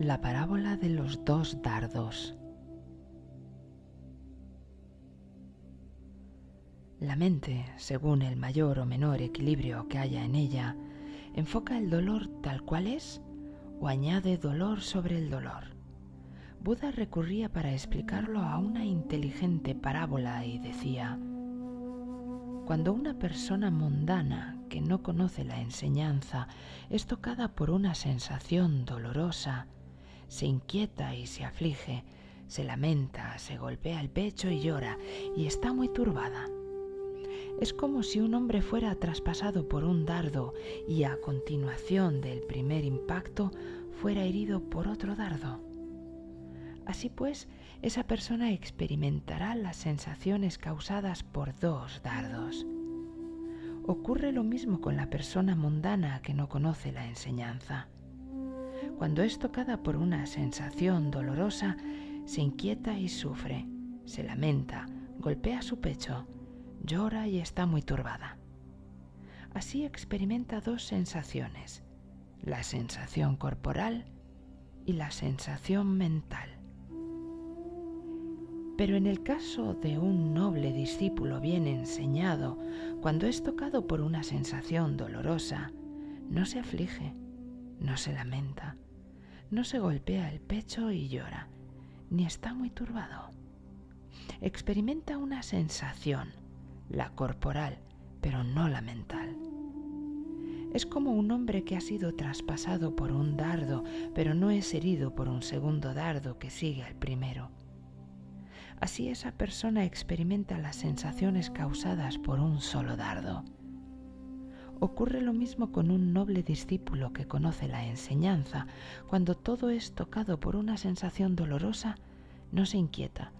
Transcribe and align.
La 0.00 0.20
parábola 0.20 0.76
de 0.76 0.88
los 0.88 1.24
dos 1.24 1.62
dardos. 1.62 2.34
La 6.98 7.14
mente, 7.14 7.64
según 7.76 8.22
el 8.22 8.34
mayor 8.36 8.80
o 8.80 8.86
menor 8.86 9.22
equilibrio 9.22 9.86
que 9.86 9.98
haya 9.98 10.24
en 10.24 10.34
ella, 10.34 10.76
enfoca 11.34 11.78
el 11.78 11.90
dolor 11.90 12.26
tal 12.42 12.62
cual 12.62 12.88
es 12.88 13.22
o 13.80 13.86
añade 13.86 14.36
dolor 14.36 14.80
sobre 14.80 15.16
el 15.16 15.30
dolor. 15.30 15.76
Buda 16.60 16.90
recurría 16.90 17.52
para 17.52 17.72
explicarlo 17.72 18.40
a 18.40 18.58
una 18.58 18.84
inteligente 18.84 19.76
parábola 19.76 20.44
y 20.44 20.58
decía, 20.58 21.20
cuando 22.66 22.92
una 22.92 23.14
persona 23.14 23.70
mundana 23.70 24.58
que 24.68 24.80
no 24.80 25.04
conoce 25.04 25.44
la 25.44 25.60
enseñanza 25.60 26.48
es 26.90 27.06
tocada 27.06 27.54
por 27.54 27.70
una 27.70 27.94
sensación 27.94 28.84
dolorosa, 28.86 29.68
se 30.34 30.46
inquieta 30.46 31.14
y 31.14 31.28
se 31.28 31.44
aflige, 31.44 32.02
se 32.48 32.64
lamenta, 32.64 33.38
se 33.38 33.56
golpea 33.56 34.00
el 34.00 34.10
pecho 34.10 34.50
y 34.50 34.60
llora 34.60 34.98
y 35.36 35.46
está 35.46 35.72
muy 35.72 35.88
turbada. 35.88 36.48
Es 37.60 37.72
como 37.72 38.02
si 38.02 38.18
un 38.18 38.34
hombre 38.34 38.60
fuera 38.60 38.96
traspasado 38.96 39.68
por 39.68 39.84
un 39.84 40.04
dardo 40.04 40.52
y 40.88 41.04
a 41.04 41.20
continuación 41.20 42.20
del 42.20 42.42
primer 42.42 42.84
impacto 42.84 43.52
fuera 43.92 44.24
herido 44.24 44.58
por 44.60 44.88
otro 44.88 45.14
dardo. 45.14 45.60
Así 46.84 47.10
pues, 47.10 47.46
esa 47.80 48.02
persona 48.02 48.50
experimentará 48.52 49.54
las 49.54 49.76
sensaciones 49.76 50.58
causadas 50.58 51.22
por 51.22 51.56
dos 51.60 52.02
dardos. 52.02 52.66
Ocurre 53.86 54.32
lo 54.32 54.42
mismo 54.42 54.80
con 54.80 54.96
la 54.96 55.10
persona 55.10 55.54
mundana 55.54 56.20
que 56.22 56.34
no 56.34 56.48
conoce 56.48 56.90
la 56.90 57.06
enseñanza. 57.06 57.86
Cuando 58.98 59.22
es 59.22 59.38
tocada 59.38 59.82
por 59.82 59.96
una 59.96 60.26
sensación 60.26 61.10
dolorosa, 61.10 61.76
se 62.24 62.40
inquieta 62.40 62.98
y 62.98 63.08
sufre, 63.08 63.66
se 64.04 64.22
lamenta, 64.22 64.86
golpea 65.18 65.62
su 65.62 65.80
pecho, 65.80 66.26
llora 66.82 67.28
y 67.28 67.38
está 67.38 67.66
muy 67.66 67.82
turbada. 67.82 68.38
Así 69.52 69.84
experimenta 69.84 70.60
dos 70.60 70.84
sensaciones, 70.84 71.84
la 72.42 72.62
sensación 72.62 73.36
corporal 73.36 74.06
y 74.84 74.94
la 74.94 75.10
sensación 75.10 75.96
mental. 75.96 76.50
Pero 78.76 78.96
en 78.96 79.06
el 79.06 79.22
caso 79.22 79.74
de 79.74 79.98
un 79.98 80.34
noble 80.34 80.72
discípulo 80.72 81.40
bien 81.40 81.68
enseñado, 81.68 82.58
cuando 83.00 83.26
es 83.26 83.42
tocado 83.42 83.86
por 83.86 84.00
una 84.00 84.24
sensación 84.24 84.96
dolorosa, 84.96 85.70
no 86.28 86.44
se 86.44 86.58
aflige, 86.58 87.14
no 87.80 87.96
se 87.96 88.12
lamenta, 88.12 88.76
no 89.50 89.64
se 89.64 89.78
golpea 89.78 90.32
el 90.32 90.40
pecho 90.40 90.90
y 90.90 91.08
llora, 91.08 91.48
ni 92.10 92.24
está 92.26 92.54
muy 92.54 92.70
turbado. 92.70 93.30
Experimenta 94.40 95.18
una 95.18 95.42
sensación, 95.42 96.32
la 96.88 97.10
corporal, 97.10 97.78
pero 98.20 98.44
no 98.44 98.68
la 98.68 98.80
mental. 98.80 99.36
Es 100.72 100.86
como 100.86 101.12
un 101.12 101.30
hombre 101.30 101.62
que 101.62 101.76
ha 101.76 101.80
sido 101.80 102.14
traspasado 102.14 102.96
por 102.96 103.12
un 103.12 103.36
dardo, 103.36 103.84
pero 104.14 104.34
no 104.34 104.50
es 104.50 104.74
herido 104.74 105.14
por 105.14 105.28
un 105.28 105.42
segundo 105.42 105.94
dardo 105.94 106.38
que 106.38 106.50
sigue 106.50 106.82
al 106.82 106.96
primero. 106.96 107.50
Así 108.80 109.08
esa 109.08 109.32
persona 109.32 109.84
experimenta 109.84 110.58
las 110.58 110.76
sensaciones 110.76 111.50
causadas 111.50 112.18
por 112.18 112.40
un 112.40 112.60
solo 112.60 112.96
dardo. 112.96 113.44
Ocurre 114.80 115.20
lo 115.20 115.32
mismo 115.32 115.72
con 115.72 115.90
un 115.90 116.12
noble 116.12 116.42
discípulo 116.42 117.12
que 117.12 117.26
conoce 117.26 117.68
la 117.68 117.86
enseñanza. 117.86 118.66
Cuando 119.08 119.34
todo 119.34 119.70
es 119.70 119.92
tocado 119.92 120.38
por 120.40 120.56
una 120.56 120.76
sensación 120.76 121.36
dolorosa, 121.36 121.96
no 122.52 122.66
se 122.66 122.78
inquieta, 122.78 123.32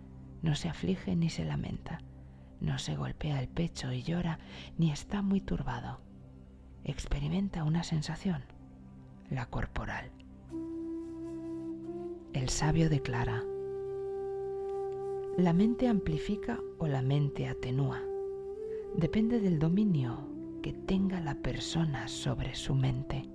no 0.42 0.54
se 0.54 0.68
aflige 0.68 1.16
ni 1.16 1.30
se 1.30 1.44
lamenta, 1.44 2.00
no 2.60 2.78
se 2.78 2.96
golpea 2.96 3.40
el 3.40 3.48
pecho 3.48 3.92
y 3.92 4.02
llora, 4.02 4.38
ni 4.78 4.90
está 4.90 5.22
muy 5.22 5.40
turbado. 5.40 6.00
Experimenta 6.84 7.64
una 7.64 7.82
sensación, 7.82 8.42
la 9.30 9.46
corporal. 9.46 10.10
El 12.32 12.48
sabio 12.48 12.88
declara, 12.88 13.42
la 15.36 15.52
mente 15.52 15.88
amplifica 15.88 16.58
o 16.78 16.86
la 16.86 17.02
mente 17.02 17.48
atenúa. 17.48 18.00
Depende 18.96 19.40
del 19.40 19.58
dominio 19.58 20.33
que 20.64 20.72
tenga 20.72 21.20
la 21.20 21.34
persona 21.34 22.08
sobre 22.08 22.54
su 22.54 22.74
mente. 22.74 23.33